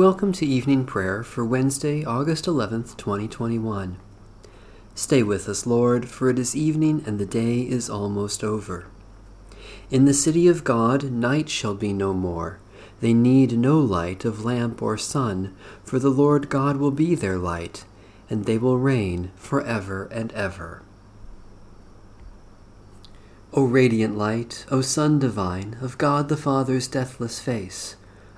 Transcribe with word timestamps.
Welcome 0.00 0.32
to 0.32 0.46
evening 0.46 0.86
prayer 0.86 1.22
for 1.22 1.44
Wednesday, 1.44 2.06
August 2.06 2.46
11th, 2.46 2.96
2021. 2.96 3.98
Stay 4.94 5.22
with 5.22 5.46
us, 5.46 5.66
Lord, 5.66 6.08
for 6.08 6.30
it 6.30 6.38
is 6.38 6.56
evening 6.56 7.02
and 7.04 7.18
the 7.18 7.26
day 7.26 7.60
is 7.60 7.90
almost 7.90 8.42
over. 8.42 8.86
In 9.90 10.06
the 10.06 10.14
city 10.14 10.48
of 10.48 10.64
God, 10.64 11.10
night 11.12 11.50
shall 11.50 11.74
be 11.74 11.92
no 11.92 12.14
more. 12.14 12.60
They 13.02 13.12
need 13.12 13.58
no 13.58 13.78
light 13.78 14.24
of 14.24 14.42
lamp 14.42 14.80
or 14.80 14.96
sun, 14.96 15.54
for 15.84 15.98
the 15.98 16.08
Lord 16.08 16.48
God 16.48 16.78
will 16.78 16.92
be 16.92 17.14
their 17.14 17.36
light, 17.36 17.84
and 18.30 18.46
they 18.46 18.56
will 18.56 18.78
reign 18.78 19.32
for 19.36 19.60
ever 19.60 20.06
and 20.06 20.32
ever. 20.32 20.80
O 23.52 23.64
radiant 23.64 24.16
light, 24.16 24.64
O 24.70 24.80
Sun 24.80 25.18
divine, 25.18 25.76
of 25.82 25.98
God 25.98 26.30
the 26.30 26.38
Father's 26.38 26.88
deathless 26.88 27.38
face, 27.38 27.96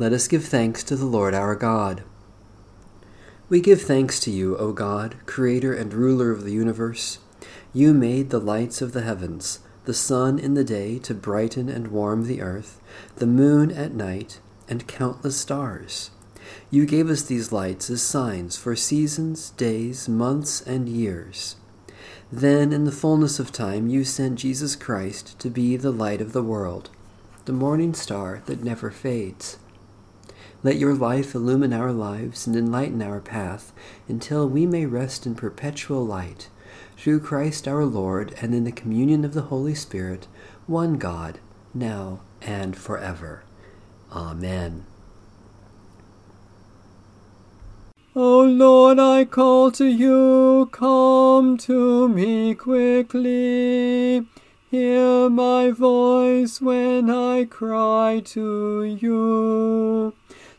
Let 0.00 0.12
us 0.12 0.28
give 0.28 0.44
thanks 0.44 0.84
to 0.84 0.94
the 0.94 1.06
Lord 1.06 1.34
our 1.34 1.56
God. 1.56 2.04
We 3.48 3.60
give 3.60 3.82
thanks 3.82 4.20
to 4.20 4.30
you, 4.30 4.56
O 4.56 4.70
God, 4.70 5.16
Creator 5.26 5.74
and 5.74 5.92
ruler 5.92 6.30
of 6.30 6.44
the 6.44 6.52
universe. 6.52 7.18
You 7.72 7.92
made 7.92 8.30
the 8.30 8.38
lights 8.38 8.80
of 8.80 8.92
the 8.92 9.00
heavens, 9.00 9.58
the 9.86 9.94
sun 9.94 10.38
in 10.38 10.54
the 10.54 10.62
day 10.62 11.00
to 11.00 11.14
brighten 11.14 11.68
and 11.68 11.88
warm 11.88 12.26
the 12.28 12.40
earth, 12.40 12.80
the 13.16 13.26
moon 13.26 13.72
at 13.72 13.92
night, 13.92 14.38
and 14.68 14.86
countless 14.86 15.36
stars. 15.36 16.12
You 16.70 16.86
gave 16.86 17.10
us 17.10 17.22
these 17.22 17.50
lights 17.50 17.90
as 17.90 18.00
signs 18.00 18.56
for 18.56 18.76
seasons, 18.76 19.50
days, 19.50 20.08
months, 20.08 20.60
and 20.60 20.88
years. 20.88 21.56
Then, 22.30 22.72
in 22.72 22.84
the 22.84 22.92
fullness 22.92 23.40
of 23.40 23.50
time, 23.50 23.88
you 23.88 24.04
sent 24.04 24.38
Jesus 24.38 24.76
Christ 24.76 25.36
to 25.40 25.50
be 25.50 25.76
the 25.76 25.90
light 25.90 26.20
of 26.20 26.32
the 26.32 26.42
world, 26.44 26.88
the 27.46 27.52
morning 27.52 27.94
star 27.94 28.44
that 28.46 28.62
never 28.62 28.92
fades. 28.92 29.58
Let 30.64 30.76
your 30.76 30.94
life 30.94 31.36
illumine 31.36 31.72
our 31.72 31.92
lives 31.92 32.46
and 32.46 32.56
enlighten 32.56 33.00
our 33.00 33.20
path 33.20 33.72
until 34.08 34.48
we 34.48 34.66
may 34.66 34.86
rest 34.86 35.24
in 35.24 35.36
perpetual 35.36 36.04
light. 36.04 36.48
Through 36.96 37.20
Christ 37.20 37.68
our 37.68 37.84
Lord, 37.84 38.34
and 38.42 38.52
in 38.52 38.64
the 38.64 38.72
communion 38.72 39.24
of 39.24 39.34
the 39.34 39.42
Holy 39.42 39.74
Spirit, 39.74 40.26
one 40.66 40.98
God, 40.98 41.38
now 41.72 42.20
and 42.42 42.76
forever. 42.76 43.44
Amen. 44.10 44.84
O 48.16 48.40
Lord, 48.40 48.98
I 48.98 49.26
call 49.26 49.70
to 49.72 49.86
you, 49.86 50.68
come 50.72 51.56
to 51.58 52.08
me 52.08 52.56
quickly. 52.56 54.26
Hear 54.72 55.30
my 55.30 55.70
voice 55.70 56.60
when 56.60 57.10
I 57.10 57.44
cry 57.44 58.20
to 58.24 58.82
you. 58.82 60.14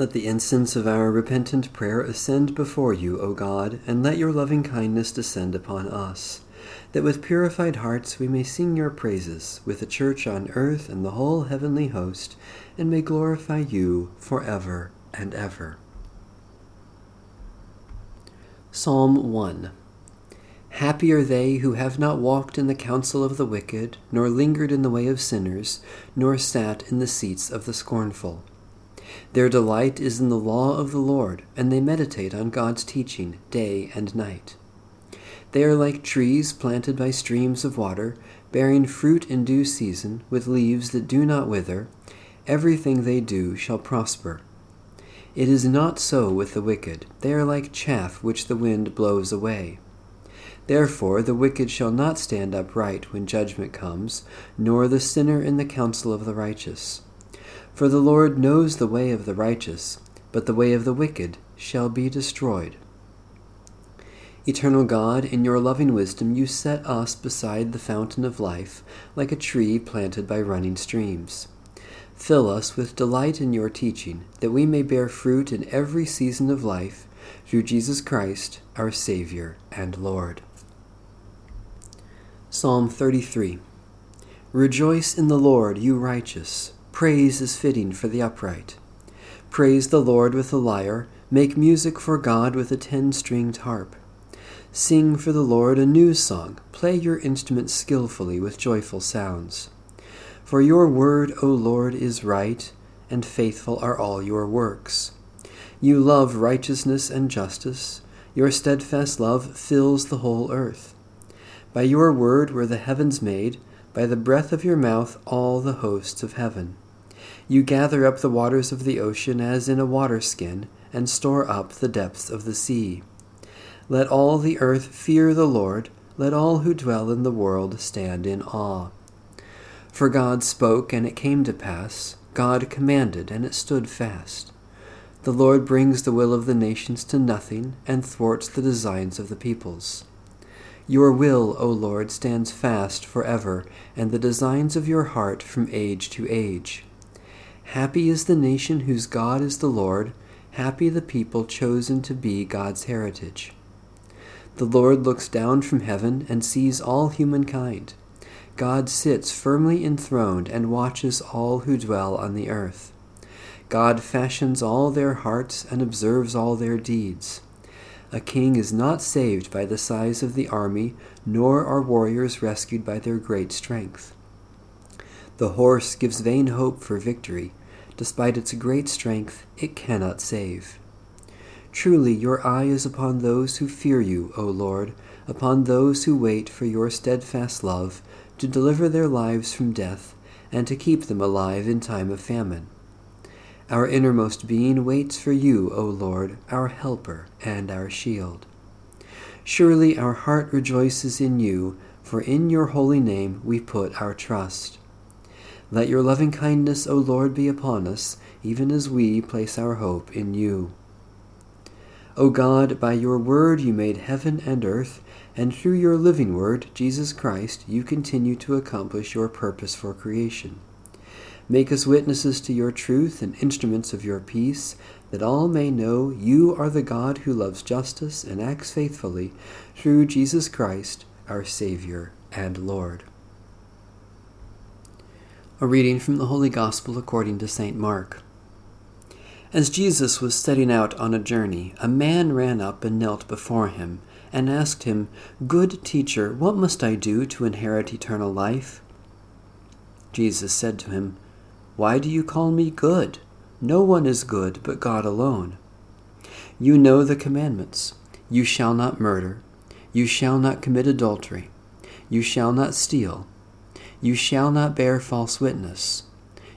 Let 0.00 0.12
the 0.12 0.26
incense 0.26 0.76
of 0.76 0.86
our 0.86 1.10
repentant 1.10 1.74
prayer 1.74 2.00
ascend 2.00 2.54
before 2.54 2.94
you, 2.94 3.20
O 3.20 3.34
God, 3.34 3.80
and 3.86 4.02
let 4.02 4.16
your 4.16 4.32
loving 4.32 4.62
kindness 4.62 5.12
descend 5.12 5.54
upon 5.54 5.88
us, 5.88 6.40
that 6.92 7.02
with 7.02 7.20
purified 7.20 7.76
hearts 7.76 8.18
we 8.18 8.26
may 8.26 8.42
sing 8.42 8.78
your 8.78 8.88
praises 8.88 9.60
with 9.66 9.80
the 9.80 9.84
church 9.84 10.26
on 10.26 10.48
earth 10.54 10.88
and 10.88 11.04
the 11.04 11.10
whole 11.10 11.42
heavenly 11.42 11.88
host, 11.88 12.36
and 12.78 12.88
may 12.88 13.02
glorify 13.02 13.58
you 13.58 14.10
for 14.16 14.42
ever 14.42 14.90
and 15.12 15.34
ever. 15.34 15.76
Psalm 18.72 19.30
1 19.30 19.70
Happy 20.70 21.12
are 21.12 21.24
they 21.24 21.56
who 21.56 21.74
have 21.74 21.98
not 21.98 22.20
walked 22.20 22.56
in 22.56 22.68
the 22.68 22.74
counsel 22.74 23.22
of 23.22 23.36
the 23.36 23.44
wicked, 23.44 23.98
nor 24.10 24.30
lingered 24.30 24.72
in 24.72 24.80
the 24.80 24.88
way 24.88 25.08
of 25.08 25.20
sinners, 25.20 25.80
nor 26.16 26.38
sat 26.38 26.90
in 26.90 27.00
the 27.00 27.06
seats 27.06 27.50
of 27.50 27.66
the 27.66 27.74
scornful. 27.74 28.42
Their 29.32 29.48
delight 29.48 30.00
is 30.00 30.20
in 30.20 30.28
the 30.28 30.36
law 30.36 30.76
of 30.76 30.92
the 30.92 30.98
Lord, 30.98 31.42
and 31.56 31.70
they 31.70 31.80
meditate 31.80 32.34
on 32.34 32.50
God's 32.50 32.84
teaching 32.84 33.38
day 33.50 33.90
and 33.94 34.14
night. 34.14 34.56
They 35.52 35.64
are 35.64 35.74
like 35.74 36.02
trees 36.02 36.52
planted 36.52 36.96
by 36.96 37.10
streams 37.10 37.64
of 37.64 37.76
water, 37.76 38.16
bearing 38.52 38.86
fruit 38.86 39.28
in 39.28 39.44
due 39.44 39.64
season, 39.64 40.22
with 40.30 40.46
leaves 40.46 40.90
that 40.90 41.08
do 41.08 41.26
not 41.26 41.48
wither. 41.48 41.88
Everything 42.46 43.02
they 43.02 43.20
do 43.20 43.56
shall 43.56 43.78
prosper. 43.78 44.40
It 45.34 45.48
is 45.48 45.64
not 45.64 45.98
so 45.98 46.30
with 46.30 46.54
the 46.54 46.62
wicked. 46.62 47.06
They 47.20 47.32
are 47.32 47.44
like 47.44 47.72
chaff 47.72 48.22
which 48.22 48.46
the 48.46 48.56
wind 48.56 48.94
blows 48.94 49.32
away. 49.32 49.78
Therefore 50.66 51.22
the 51.22 51.34
wicked 51.34 51.70
shall 51.70 51.90
not 51.90 52.18
stand 52.18 52.54
upright 52.54 53.12
when 53.12 53.26
judgment 53.26 53.72
comes, 53.72 54.24
nor 54.58 54.86
the 54.86 55.00
sinner 55.00 55.42
in 55.42 55.56
the 55.56 55.64
counsel 55.64 56.12
of 56.12 56.24
the 56.24 56.34
righteous. 56.34 57.02
For 57.80 57.88
the 57.88 57.98
Lord 57.98 58.38
knows 58.38 58.76
the 58.76 58.86
way 58.86 59.10
of 59.10 59.24
the 59.24 59.32
righteous, 59.32 60.00
but 60.32 60.44
the 60.44 60.52
way 60.52 60.74
of 60.74 60.84
the 60.84 60.92
wicked 60.92 61.38
shall 61.56 61.88
be 61.88 62.10
destroyed. 62.10 62.76
Eternal 64.46 64.84
God, 64.84 65.24
in 65.24 65.46
your 65.46 65.58
loving 65.58 65.94
wisdom, 65.94 66.34
you 66.34 66.44
set 66.46 66.84
us 66.84 67.14
beside 67.14 67.72
the 67.72 67.78
fountain 67.78 68.26
of 68.26 68.38
life, 68.38 68.82
like 69.16 69.32
a 69.32 69.34
tree 69.34 69.78
planted 69.78 70.26
by 70.26 70.42
running 70.42 70.76
streams. 70.76 71.48
Fill 72.14 72.50
us 72.50 72.76
with 72.76 72.96
delight 72.96 73.40
in 73.40 73.54
your 73.54 73.70
teaching, 73.70 74.26
that 74.40 74.50
we 74.50 74.66
may 74.66 74.82
bear 74.82 75.08
fruit 75.08 75.50
in 75.50 75.66
every 75.70 76.04
season 76.04 76.50
of 76.50 76.62
life, 76.62 77.06
through 77.46 77.62
Jesus 77.62 78.02
Christ, 78.02 78.60
our 78.76 78.90
Savior 78.90 79.56
and 79.72 79.96
Lord. 79.96 80.42
Psalm 82.50 82.90
33 82.90 83.58
Rejoice 84.52 85.16
in 85.16 85.28
the 85.28 85.38
Lord, 85.38 85.78
you 85.78 85.96
righteous. 85.96 86.74
Praise 87.00 87.40
is 87.40 87.56
fitting 87.56 87.92
for 87.92 88.08
the 88.08 88.20
upright. 88.20 88.76
Praise 89.48 89.88
the 89.88 90.02
Lord 90.02 90.34
with 90.34 90.50
the 90.50 90.58
lyre. 90.58 91.08
Make 91.30 91.56
music 91.56 91.98
for 91.98 92.18
God 92.18 92.54
with 92.54 92.70
a 92.70 92.76
ten 92.76 93.12
stringed 93.12 93.56
harp. 93.56 93.96
Sing 94.70 95.16
for 95.16 95.32
the 95.32 95.40
Lord 95.40 95.78
a 95.78 95.86
new 95.86 96.12
song. 96.12 96.58
Play 96.72 96.94
your 96.96 97.18
instruments 97.20 97.72
skillfully 97.72 98.38
with 98.38 98.58
joyful 98.58 99.00
sounds. 99.00 99.70
For 100.44 100.60
your 100.60 100.88
word, 100.88 101.32
O 101.42 101.46
Lord, 101.46 101.94
is 101.94 102.22
right, 102.22 102.70
and 103.08 103.24
faithful 103.24 103.78
are 103.78 103.96
all 103.98 104.22
your 104.22 104.46
works. 104.46 105.12
You 105.80 106.00
love 106.00 106.34
righteousness 106.34 107.08
and 107.08 107.30
justice. 107.30 108.02
Your 108.34 108.50
steadfast 108.50 109.18
love 109.18 109.56
fills 109.56 110.10
the 110.10 110.18
whole 110.18 110.52
earth. 110.52 110.94
By 111.72 111.80
your 111.80 112.12
word 112.12 112.50
were 112.50 112.66
the 112.66 112.76
heavens 112.76 113.22
made, 113.22 113.56
by 113.94 114.04
the 114.04 114.16
breath 114.16 114.52
of 114.52 114.64
your 114.64 114.76
mouth 114.76 115.16
all 115.24 115.62
the 115.62 115.80
hosts 115.80 116.22
of 116.22 116.34
heaven. 116.34 116.76
You 117.48 117.62
gather 117.62 118.06
up 118.06 118.18
the 118.18 118.30
waters 118.30 118.72
of 118.72 118.84
the 118.84 119.00
ocean 119.00 119.40
as 119.40 119.68
in 119.68 119.78
a 119.78 119.86
waterskin, 119.86 120.68
and 120.92 121.08
store 121.08 121.48
up 121.48 121.72
the 121.72 121.88
depths 121.88 122.30
of 122.30 122.44
the 122.44 122.54
sea. 122.54 123.02
Let 123.88 124.08
all 124.08 124.38
the 124.38 124.58
earth 124.60 124.86
fear 124.86 125.34
the 125.34 125.46
Lord, 125.46 125.88
let 126.16 126.32
all 126.32 126.58
who 126.58 126.74
dwell 126.74 127.10
in 127.10 127.22
the 127.22 127.30
world 127.30 127.80
stand 127.80 128.26
in 128.26 128.42
awe. 128.42 128.90
For 129.92 130.08
God 130.08 130.42
spoke, 130.44 130.92
and 130.92 131.06
it 131.06 131.16
came 131.16 131.44
to 131.44 131.52
pass, 131.52 132.16
God 132.34 132.70
commanded, 132.70 133.30
and 133.30 133.44
it 133.44 133.54
stood 133.54 133.88
fast. 133.88 134.52
The 135.24 135.32
Lord 135.32 135.66
brings 135.66 136.02
the 136.02 136.12
will 136.12 136.32
of 136.32 136.46
the 136.46 136.54
nations 136.54 137.04
to 137.04 137.18
nothing, 137.18 137.76
and 137.86 138.04
thwarts 138.04 138.48
the 138.48 138.62
designs 138.62 139.18
of 139.18 139.28
the 139.28 139.36
peoples. 139.36 140.04
Your 140.86 141.12
will, 141.12 141.56
O 141.58 141.68
Lord, 141.68 142.10
stands 142.10 142.50
fast 142.50 143.04
forever, 143.04 143.64
and 143.96 144.10
the 144.10 144.18
designs 144.18 144.76
of 144.76 144.88
your 144.88 145.04
heart 145.04 145.42
from 145.42 145.68
age 145.70 146.10
to 146.10 146.26
age. 146.28 146.84
Happy 147.74 148.08
is 148.08 148.24
the 148.24 148.34
nation 148.34 148.80
whose 148.80 149.06
God 149.06 149.40
is 149.40 149.58
the 149.58 149.68
Lord, 149.68 150.12
happy 150.50 150.88
the 150.88 151.00
people 151.00 151.44
chosen 151.44 152.02
to 152.02 152.14
be 152.14 152.44
God's 152.44 152.86
heritage. 152.86 153.52
The 154.56 154.64
Lord 154.64 155.06
looks 155.06 155.28
down 155.28 155.62
from 155.62 155.78
heaven 155.78 156.26
and 156.28 156.44
sees 156.44 156.80
all 156.80 157.10
humankind. 157.10 157.94
God 158.56 158.88
sits 158.88 159.30
firmly 159.30 159.84
enthroned 159.84 160.48
and 160.48 160.72
watches 160.72 161.20
all 161.20 161.60
who 161.60 161.78
dwell 161.78 162.16
on 162.16 162.34
the 162.34 162.50
earth. 162.50 162.90
God 163.68 164.02
fashions 164.02 164.64
all 164.64 164.90
their 164.90 165.14
hearts 165.14 165.64
and 165.70 165.80
observes 165.80 166.34
all 166.34 166.56
their 166.56 166.76
deeds. 166.76 167.40
A 168.10 168.18
king 168.18 168.56
is 168.56 168.72
not 168.72 169.00
saved 169.00 169.48
by 169.52 169.64
the 169.64 169.78
size 169.78 170.24
of 170.24 170.34
the 170.34 170.48
army, 170.48 170.96
nor 171.24 171.64
are 171.64 171.80
warriors 171.80 172.42
rescued 172.42 172.84
by 172.84 172.98
their 172.98 173.18
great 173.18 173.52
strength. 173.52 174.12
The 175.36 175.50
horse 175.50 175.94
gives 175.94 176.20
vain 176.20 176.48
hope 176.48 176.82
for 176.82 176.98
victory. 176.98 177.52
Despite 178.00 178.38
its 178.38 178.54
great 178.54 178.88
strength, 178.88 179.44
it 179.58 179.76
cannot 179.76 180.22
save. 180.22 180.78
Truly, 181.70 182.14
your 182.14 182.40
eye 182.46 182.64
is 182.64 182.86
upon 182.86 183.18
those 183.18 183.58
who 183.58 183.68
fear 183.68 184.00
you, 184.00 184.32
O 184.38 184.44
Lord, 184.44 184.94
upon 185.28 185.64
those 185.64 186.04
who 186.04 186.16
wait 186.16 186.48
for 186.48 186.64
your 186.64 186.88
steadfast 186.88 187.62
love, 187.62 188.00
to 188.38 188.48
deliver 188.48 188.88
their 188.88 189.06
lives 189.06 189.52
from 189.52 189.74
death, 189.74 190.14
and 190.50 190.66
to 190.66 190.76
keep 190.76 191.08
them 191.08 191.20
alive 191.20 191.68
in 191.68 191.78
time 191.78 192.10
of 192.10 192.22
famine. 192.22 192.68
Our 193.68 193.86
innermost 193.86 194.46
being 194.46 194.86
waits 194.86 195.20
for 195.20 195.32
you, 195.32 195.70
O 195.74 195.84
Lord, 195.84 196.38
our 196.50 196.68
helper 196.68 197.26
and 197.44 197.70
our 197.70 197.90
shield. 197.90 198.46
Surely 199.44 199.98
our 199.98 200.14
heart 200.14 200.50
rejoices 200.54 201.20
in 201.20 201.38
you, 201.38 201.76
for 202.02 202.22
in 202.22 202.48
your 202.48 202.68
holy 202.68 202.98
name 202.98 203.42
we 203.44 203.60
put 203.60 204.00
our 204.00 204.14
trust. 204.14 204.78
Let 205.72 205.88
your 205.88 206.02
loving 206.02 206.32
kindness, 206.32 206.88
O 206.88 206.96
Lord, 206.96 207.32
be 207.32 207.46
upon 207.46 207.86
us, 207.86 208.16
even 208.42 208.72
as 208.72 208.90
we 208.90 209.20
place 209.20 209.56
our 209.56 209.76
hope 209.76 210.14
in 210.16 210.34
you. 210.34 210.72
O 212.16 212.28
God, 212.28 212.80
by 212.80 212.94
your 212.94 213.18
word 213.18 213.60
you 213.60 213.72
made 213.72 213.98
heaven 213.98 214.42
and 214.44 214.64
earth, 214.64 215.00
and 215.36 215.54
through 215.54 215.74
your 215.74 215.96
living 215.96 216.34
word, 216.34 216.66
Jesus 216.74 217.12
Christ, 217.12 217.64
you 217.68 217.84
continue 217.84 218.34
to 218.36 218.56
accomplish 218.56 219.14
your 219.14 219.28
purpose 219.28 219.76
for 219.76 219.94
creation. 219.94 220.58
Make 221.48 221.70
us 221.70 221.86
witnesses 221.86 222.40
to 222.42 222.52
your 222.52 222.72
truth 222.72 223.22
and 223.22 223.40
instruments 223.40 223.92
of 223.92 224.04
your 224.04 224.18
peace, 224.18 224.74
that 225.12 225.22
all 225.22 225.46
may 225.46 225.70
know 225.70 226.10
you 226.10 226.54
are 226.56 226.68
the 226.68 226.82
God 226.82 227.18
who 227.18 227.32
loves 227.32 227.62
justice 227.62 228.24
and 228.24 228.42
acts 228.42 228.72
faithfully, 228.72 229.32
through 229.76 230.06
Jesus 230.06 230.48
Christ, 230.48 231.04
our 231.28 231.44
Savior 231.44 232.12
and 232.32 232.58
Lord. 232.58 233.04
A 235.60 235.66
reading 235.66 236.00
from 236.00 236.16
the 236.16 236.26
Holy 236.26 236.48
Gospel 236.48 236.96
according 236.96 237.38
to 237.38 237.48
St. 237.48 237.76
Mark. 237.76 238.22
As 239.52 239.68
Jesus 239.68 240.20
was 240.20 240.34
setting 240.34 240.72
out 240.72 240.94
on 240.94 241.12
a 241.12 241.18
journey, 241.18 241.74
a 241.78 241.88
man 241.88 242.32
ran 242.32 242.60
up 242.60 242.84
and 242.84 242.98
knelt 242.98 243.28
before 243.28 243.68
him, 243.68 244.00
and 244.32 244.48
asked 244.48 244.84
him, 244.84 245.08
Good 245.46 245.84
teacher, 245.84 246.32
what 246.32 246.56
must 246.56 246.82
I 246.82 246.94
do 246.94 247.26
to 247.26 247.44
inherit 247.44 247.92
eternal 247.92 248.32
life? 248.32 248.80
Jesus 250.12 250.52
said 250.52 250.78
to 250.78 250.90
him, 250.90 251.16
why 251.80 251.98
do 251.98 252.10
you 252.10 252.22
call 252.22 252.50
me 252.50 252.70
good? 252.70 253.20
No 253.58 253.82
one 253.82 254.04
is 254.04 254.22
good 254.22 254.60
but 254.62 254.80
God 254.80 255.06
alone. 255.06 255.56
You 256.58 256.76
know 256.76 257.04
the 257.04 257.16
commandments. 257.16 257.94
You 258.28 258.44
shall 258.44 258.74
not 258.74 259.00
murder. 259.00 259.40
You 259.92 260.06
shall 260.06 260.38
not 260.38 260.60
commit 260.60 260.86
adultery. 260.86 261.48
You 262.10 262.20
shall 262.20 262.52
not 262.52 262.74
steal. 262.74 263.26
You 264.00 264.14
shall 264.14 264.50
not 264.50 264.76
bear 264.76 265.00
false 265.00 265.40
witness. 265.40 266.04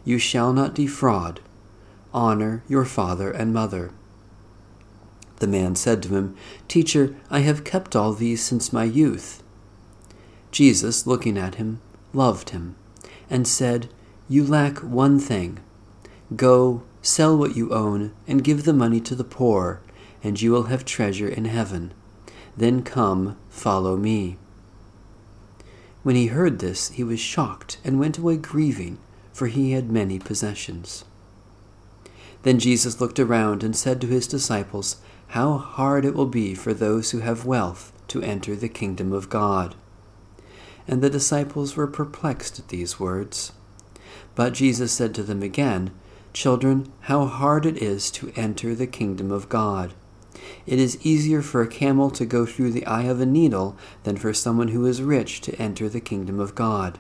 You 0.06 0.18
shall 0.18 0.54
not 0.54 0.76
defraud. 0.76 1.42
Honor 2.14 2.64
your 2.68 2.86
father 2.86 3.32
and 3.32 3.54
mother. 3.54 3.92
The 5.38 5.48
man 5.48 5.76
said 5.76 6.04
to 6.04 6.16
him, 6.16 6.36
Teacher, 6.68 7.16
I 7.30 7.40
have 7.40 7.64
kept 7.64 7.96
all 7.96 8.14
these 8.14 8.42
since 8.44 8.72
my 8.72 8.84
youth. 8.84 9.44
Jesus, 10.52 11.08
looking 11.08 11.38
at 11.38 11.56
him, 11.56 11.82
loved 12.14 12.52
him, 12.52 12.76
and 13.30 13.48
said, 13.48 13.90
you 14.30 14.46
lack 14.46 14.80
one 14.80 15.20
thing. 15.20 15.60
Go, 16.36 16.84
sell 17.02 17.38
what 17.38 17.56
you 17.56 17.74
own, 17.74 18.14
and 18.26 18.44
give 18.44 18.64
the 18.64 18.74
money 18.74 19.02
to 19.02 19.16
the 19.16 19.24
poor, 19.24 19.82
and 20.24 20.42
you 20.42 20.52
will 20.52 20.64
have 20.64 20.86
treasure 20.86 21.28
in 21.28 21.46
heaven. 21.46 21.94
Then 22.56 22.84
come, 22.84 23.38
follow 23.50 23.98
me. 23.98 24.38
When 26.04 26.16
he 26.16 26.28
heard 26.28 26.60
this, 26.60 26.90
he 26.90 27.04
was 27.04 27.20
shocked 27.20 27.80
and 27.84 27.98
went 27.98 28.18
away 28.18 28.38
grieving, 28.38 29.00
for 29.32 29.48
he 29.48 29.72
had 29.72 29.90
many 29.90 30.20
possessions. 30.20 31.06
Then 32.44 32.60
Jesus 32.60 33.00
looked 33.00 33.20
around 33.20 33.64
and 33.64 33.76
said 33.76 34.02
to 34.02 34.08
his 34.08 34.28
disciples, 34.28 34.98
How 35.28 35.58
hard 35.58 36.04
it 36.04 36.14
will 36.14 36.28
be 36.28 36.54
for 36.54 36.74
those 36.74 37.12
who 37.12 37.20
have 37.20 37.46
wealth 37.46 37.94
to 38.10 38.22
enter 38.22 38.54
the 38.56 38.70
kingdom 38.70 39.14
of 39.14 39.30
God. 39.30 39.76
And 40.88 41.02
the 41.02 41.10
disciples 41.10 41.78
were 41.78 41.88
perplexed 41.88 42.60
at 42.60 42.68
these 42.68 43.00
words. 43.00 43.54
But 44.36 44.54
Jesus 44.54 44.92
said 44.92 45.16
to 45.16 45.24
them 45.24 45.42
again, 45.42 45.92
Children, 46.34 46.92
how 47.02 47.26
hard 47.28 47.66
it 47.66 47.78
is 47.78 48.12
to 48.12 48.34
enter 48.36 48.76
the 48.76 48.88
kingdom 48.88 49.32
of 49.32 49.48
God. 49.48 49.94
It 50.66 50.80
is 50.80 51.06
easier 51.06 51.42
for 51.42 51.62
a 51.62 51.68
camel 51.68 52.10
to 52.12 52.26
go 52.26 52.46
through 52.46 52.72
the 52.72 52.86
eye 52.86 53.04
of 53.04 53.20
a 53.20 53.26
needle 53.26 53.78
than 54.04 54.18
for 54.18 54.34
someone 54.34 54.70
who 54.70 54.86
is 54.86 55.02
rich 55.02 55.42
to 55.42 55.56
enter 55.56 55.90
the 55.90 56.00
kingdom 56.00 56.40
of 56.40 56.56
God. 56.56 57.00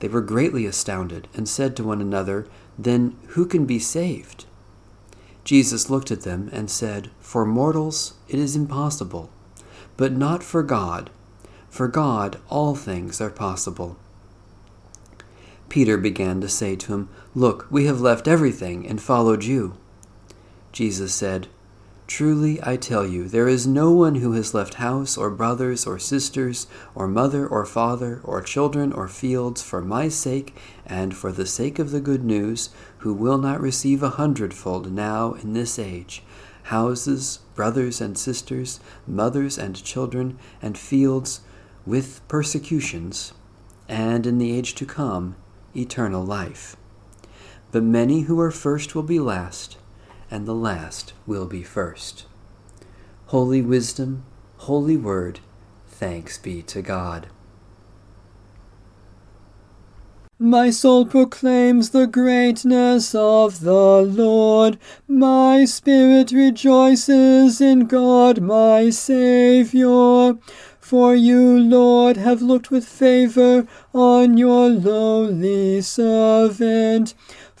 They 0.00 0.08
were 0.08 0.22
greatly 0.22 0.66
astounded 0.66 1.28
and 1.34 1.48
said 1.48 1.76
to 1.76 1.84
one 1.84 2.00
another, 2.00 2.46
Then 2.78 3.16
who 3.28 3.46
can 3.46 3.66
be 3.66 3.78
saved? 3.78 4.46
Jesus 5.44 5.90
looked 5.90 6.10
at 6.10 6.22
them 6.22 6.48
and 6.52 6.70
said, 6.70 7.10
For 7.20 7.44
mortals 7.44 8.14
it 8.28 8.38
is 8.38 8.56
impossible, 8.56 9.30
but 9.96 10.12
not 10.12 10.42
for 10.42 10.62
God. 10.62 11.10
For 11.68 11.86
God 11.86 12.40
all 12.48 12.74
things 12.74 13.20
are 13.20 13.30
possible. 13.30 13.96
Peter 15.68 15.96
began 15.96 16.40
to 16.40 16.48
say 16.48 16.74
to 16.76 16.94
him, 16.94 17.08
Look, 17.34 17.66
we 17.70 17.84
have 17.86 18.00
left 18.00 18.26
everything 18.26 18.86
and 18.86 19.00
followed 19.00 19.44
you. 19.44 19.76
Jesus 20.72 21.14
said, 21.14 21.46
Truly 22.10 22.58
I 22.64 22.76
tell 22.76 23.06
you, 23.06 23.28
there 23.28 23.46
is 23.46 23.68
no 23.68 23.92
one 23.92 24.16
who 24.16 24.32
has 24.32 24.52
left 24.52 24.74
house 24.74 25.16
or 25.16 25.30
brothers 25.30 25.86
or 25.86 26.00
sisters 26.00 26.66
or 26.92 27.06
mother 27.06 27.46
or 27.46 27.64
father 27.64 28.20
or 28.24 28.42
children 28.42 28.92
or 28.92 29.06
fields 29.06 29.62
for 29.62 29.80
my 29.80 30.08
sake 30.08 30.56
and 30.84 31.16
for 31.16 31.30
the 31.30 31.46
sake 31.46 31.78
of 31.78 31.92
the 31.92 32.00
good 32.00 32.24
news, 32.24 32.70
who 32.98 33.14
will 33.14 33.38
not 33.38 33.60
receive 33.60 34.02
a 34.02 34.10
hundredfold 34.10 34.92
now 34.92 35.34
in 35.34 35.52
this 35.52 35.78
age, 35.78 36.24
houses, 36.64 37.38
brothers 37.54 38.00
and 38.00 38.18
sisters, 38.18 38.80
mothers 39.06 39.56
and 39.56 39.80
children, 39.80 40.36
and 40.60 40.76
fields, 40.76 41.42
with 41.86 42.26
persecutions, 42.26 43.34
and 43.88 44.26
in 44.26 44.38
the 44.38 44.50
age 44.50 44.74
to 44.74 44.84
come, 44.84 45.36
eternal 45.76 46.24
life. 46.24 46.76
But 47.70 47.84
many 47.84 48.22
who 48.22 48.40
are 48.40 48.50
first 48.50 48.96
will 48.96 49.04
be 49.04 49.20
last, 49.20 49.76
and 50.30 50.46
the 50.46 50.54
last 50.54 51.12
will 51.26 51.46
be 51.46 51.62
first. 51.62 52.26
Holy 53.26 53.62
Wisdom, 53.62 54.24
Holy 54.58 54.96
Word, 54.96 55.40
thanks 55.88 56.38
be 56.38 56.62
to 56.62 56.82
God. 56.82 57.28
My 60.42 60.70
soul 60.70 61.04
proclaims 61.04 61.90
the 61.90 62.06
greatness 62.06 63.14
of 63.14 63.60
the 63.60 64.00
Lord. 64.00 64.78
My 65.06 65.66
spirit 65.66 66.32
rejoices 66.32 67.60
in 67.60 67.80
God 67.80 68.40
my 68.40 68.88
Saviour. 68.88 70.38
For 70.80 71.14
you, 71.14 71.60
Lord, 71.60 72.16
have 72.16 72.40
looked 72.40 72.70
with 72.70 72.86
favor 72.88 73.66
on 73.92 74.38
your 74.38 74.70
lowly 74.70 75.82
servant. 75.82 77.12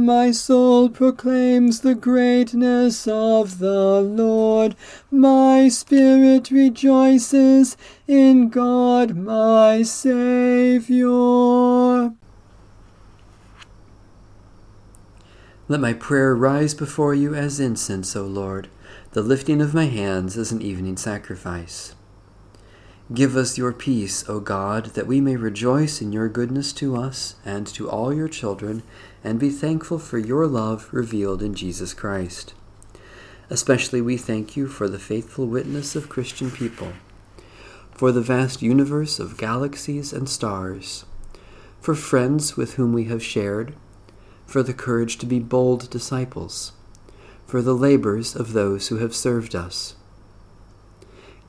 My 0.00 0.30
soul 0.30 0.88
proclaims 0.88 1.80
the 1.80 1.94
greatness 1.94 3.06
of 3.06 3.58
the 3.58 4.00
Lord. 4.00 4.74
My 5.10 5.68
spirit 5.68 6.50
rejoices 6.50 7.76
in 8.08 8.48
God 8.48 9.14
my 9.14 9.82
Saviour. 9.82 11.10
Let 15.68 15.80
my 15.80 15.92
prayer 15.92 16.34
rise 16.34 16.72
before 16.72 17.14
you 17.14 17.34
as 17.34 17.60
incense, 17.60 18.16
O 18.16 18.24
Lord, 18.24 18.68
the 19.12 19.20
lifting 19.22 19.60
of 19.60 19.74
my 19.74 19.84
hands 19.84 20.38
as 20.38 20.50
an 20.50 20.62
evening 20.62 20.96
sacrifice. 20.96 21.94
Give 23.12 23.36
us 23.36 23.58
your 23.58 23.72
peace, 23.72 24.28
O 24.28 24.38
God, 24.38 24.86
that 24.94 25.08
we 25.08 25.20
may 25.20 25.34
rejoice 25.34 26.00
in 26.00 26.12
your 26.12 26.28
goodness 26.28 26.72
to 26.74 26.96
us 26.96 27.34
and 27.44 27.66
to 27.68 27.90
all 27.90 28.14
your 28.14 28.28
children, 28.28 28.84
and 29.22 29.38
be 29.38 29.50
thankful 29.50 29.98
for 29.98 30.18
your 30.18 30.46
love 30.46 30.88
revealed 30.92 31.42
in 31.42 31.54
Jesus 31.54 31.92
Christ. 31.94 32.54
Especially 33.48 34.00
we 34.00 34.16
thank 34.16 34.56
you 34.56 34.66
for 34.66 34.88
the 34.88 34.98
faithful 34.98 35.46
witness 35.46 35.94
of 35.96 36.08
Christian 36.08 36.50
people, 36.50 36.92
for 37.92 38.12
the 38.12 38.20
vast 38.20 38.62
universe 38.62 39.18
of 39.18 39.36
galaxies 39.36 40.12
and 40.12 40.28
stars, 40.28 41.04
for 41.80 41.94
friends 41.94 42.56
with 42.56 42.74
whom 42.74 42.92
we 42.92 43.04
have 43.04 43.22
shared, 43.22 43.74
for 44.46 44.62
the 44.62 44.74
courage 44.74 45.18
to 45.18 45.26
be 45.26 45.38
bold 45.38 45.90
disciples, 45.90 46.72
for 47.46 47.60
the 47.60 47.74
labors 47.74 48.34
of 48.34 48.52
those 48.52 48.88
who 48.88 48.96
have 48.96 49.14
served 49.14 49.54
us 49.54 49.96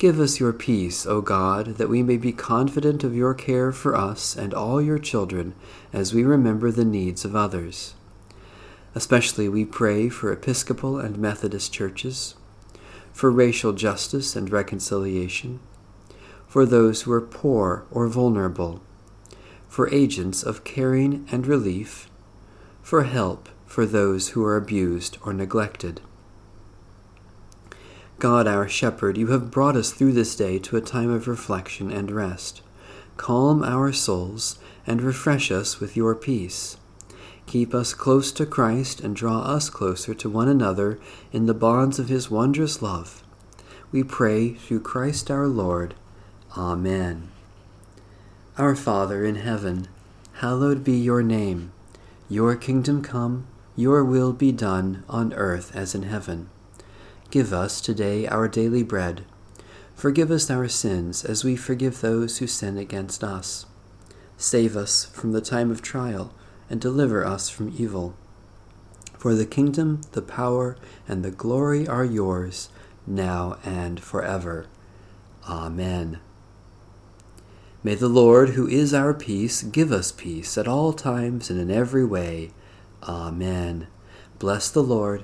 Give 0.02 0.20
us 0.20 0.40
your 0.40 0.52
peace, 0.52 1.06
O 1.06 1.22
God, 1.22 1.76
that 1.76 1.88
we 1.88 2.02
may 2.02 2.18
be 2.18 2.32
confident 2.32 3.04
of 3.04 3.16
your 3.16 3.36
care 3.36 3.72
for 3.72 3.96
us 3.96 4.36
and 4.36 4.52
all 4.52 4.82
your 4.82 4.98
children 4.98 5.54
as 5.94 6.12
we 6.12 6.24
remember 6.24 6.72
the 6.72 6.84
needs 6.84 7.24
of 7.24 7.36
others. 7.36 7.94
Especially 8.96 9.48
we 9.48 9.64
pray 9.64 10.10
for 10.10 10.34
Episcopal 10.34 10.98
and 10.98 11.20
Methodist 11.20 11.72
churches, 11.72 12.34
for 13.14 13.30
racial 13.30 13.74
justice 13.74 14.36
and 14.36 14.50
reconciliation, 14.50 15.60
for 16.48 16.66
those 16.66 17.04
who 17.04 17.12
are 17.12 17.22
poor 17.22 17.86
or 17.92 18.08
vulnerable, 18.08 18.82
for 19.68 19.88
agents 19.94 20.42
of 20.42 20.64
caring 20.64 21.28
and 21.32 21.46
relief, 21.46 22.10
for 22.82 23.04
help 23.04 23.50
for 23.68 23.86
those 23.86 24.30
who 24.30 24.44
are 24.44 24.58
abused 24.58 25.20
or 25.24 25.32
neglected. 25.32 26.02
God, 28.22 28.46
our 28.46 28.70
shepherd, 28.70 29.18
you 29.18 29.28
have 29.32 29.50
brought 29.50 29.76
us 29.76 29.92
through 29.92 30.12
this 30.12 30.36
day 30.36 30.60
to 30.60 30.78
a 30.78 30.82
time 30.82 31.10
of 31.10 31.28
reflection 31.28 31.92
and 31.92 32.12
rest. 32.12 32.62
Calm 33.18 33.64
our 33.64 33.92
souls 33.92 34.60
and 34.86 35.02
refresh 35.02 35.50
us 35.50 35.80
with 35.80 35.98
your 35.98 36.14
peace. 36.14 36.78
Keep 37.48 37.74
us 37.74 37.96
close 37.96 38.32
to 38.34 38.46
Christ 38.46 39.02
and 39.02 39.16
draw 39.16 39.40
us 39.40 39.72
closer 39.72 40.14
to 40.14 40.30
one 40.30 40.48
another 40.48 41.00
in 41.32 41.48
the 41.48 41.56
bonds 41.56 41.98
of 41.98 42.10
his 42.10 42.30
wondrous 42.30 42.80
love. 42.80 43.24
We 43.92 44.04
pray 44.04 44.54
through 44.54 44.82
Christ 44.82 45.32
our 45.32 45.48
Lord. 45.48 45.96
Amen. 46.56 47.30
Our 48.56 48.76
Father 48.76 49.26
in 49.26 49.38
heaven, 49.38 49.88
hallowed 50.34 50.84
be 50.84 50.96
your 50.96 51.24
name. 51.24 51.72
Your 52.30 52.56
kingdom 52.56 53.02
come, 53.02 53.48
your 53.76 54.06
will 54.06 54.32
be 54.32 54.52
done 54.52 55.06
on 55.10 55.34
earth 55.34 55.76
as 55.76 55.96
in 55.96 56.04
heaven. 56.04 56.51
Give 57.32 57.54
us 57.54 57.80
today 57.80 58.28
our 58.28 58.50
daily 58.50 58.84
bread. 58.84 59.24
Forgive 59.96 60.32
us 60.32 60.52
our 60.52 60.68
sins 60.68 61.24
as 61.24 61.46
we 61.46 61.56
forgive 61.56 62.02
those 62.02 62.40
who 62.40 62.46
sin 62.46 62.78
against 62.78 63.24
us. 63.24 63.66
Save 64.36 64.76
us 64.76 65.06
from 65.06 65.32
the 65.32 65.40
time 65.40 65.72
of 65.72 65.82
trial 65.82 66.34
and 66.70 66.82
deliver 66.82 67.26
us 67.26 67.50
from 67.50 67.74
evil. 67.78 68.18
For 69.18 69.34
the 69.34 69.46
kingdom, 69.46 70.02
the 70.12 70.22
power, 70.22 70.76
and 71.08 71.24
the 71.24 71.32
glory 71.32 71.88
are 71.88 72.04
yours, 72.04 72.68
now 73.08 73.58
and 73.64 74.02
forever. 74.02 74.66
Amen. 75.48 76.20
May 77.82 77.96
the 77.96 78.10
Lord, 78.10 78.50
who 78.50 78.68
is 78.68 78.94
our 78.94 79.14
peace, 79.14 79.64
give 79.64 79.94
us 79.94 80.12
peace 80.12 80.58
at 80.58 80.68
all 80.68 80.92
times 80.92 81.50
and 81.50 81.62
in 81.62 81.72
every 81.72 82.04
way. 82.04 82.52
Amen. 83.04 83.88
Bless 84.38 84.70
the 84.70 84.84
Lord. 84.84 85.24